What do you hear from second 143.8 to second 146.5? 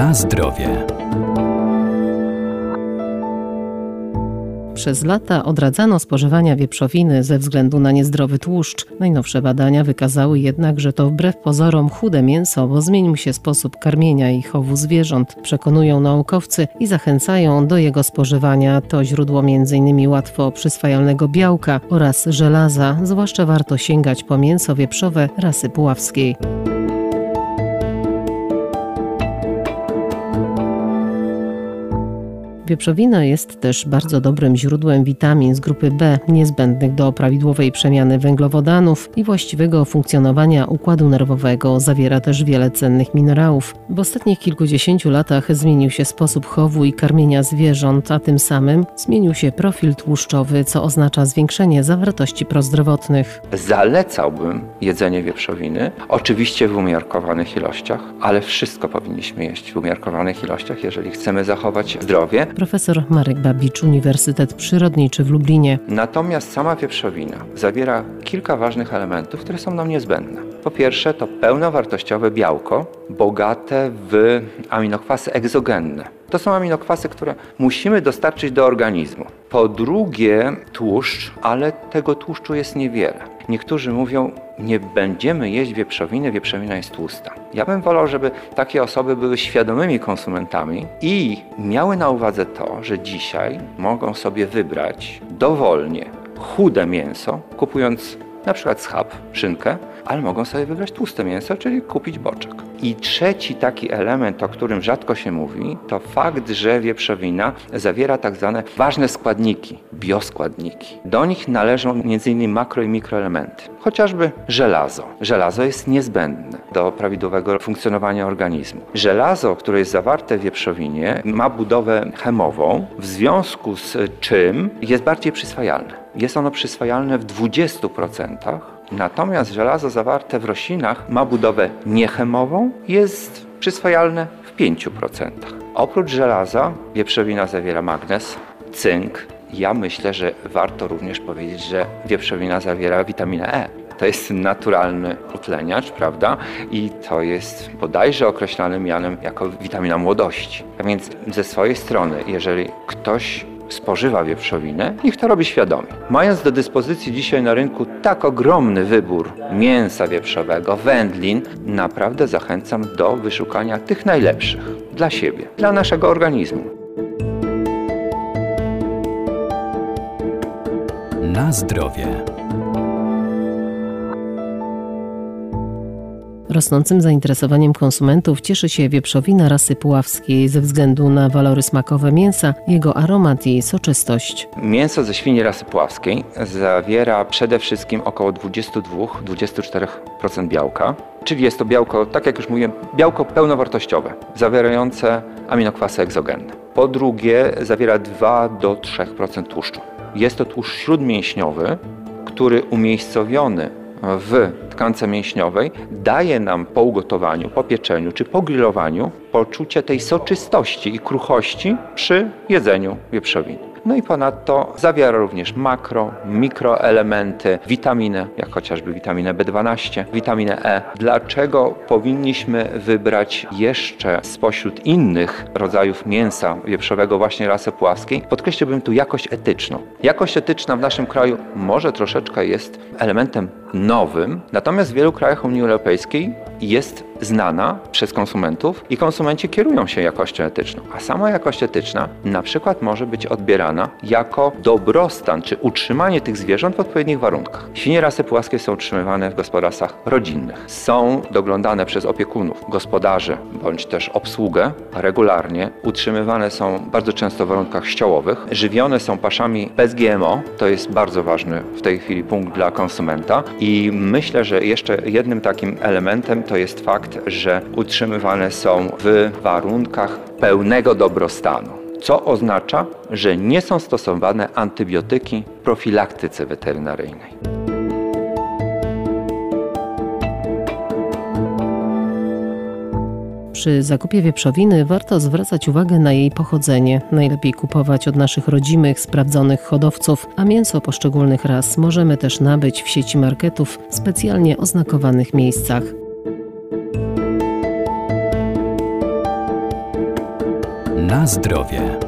To jest naturalny utleniacz, prawda?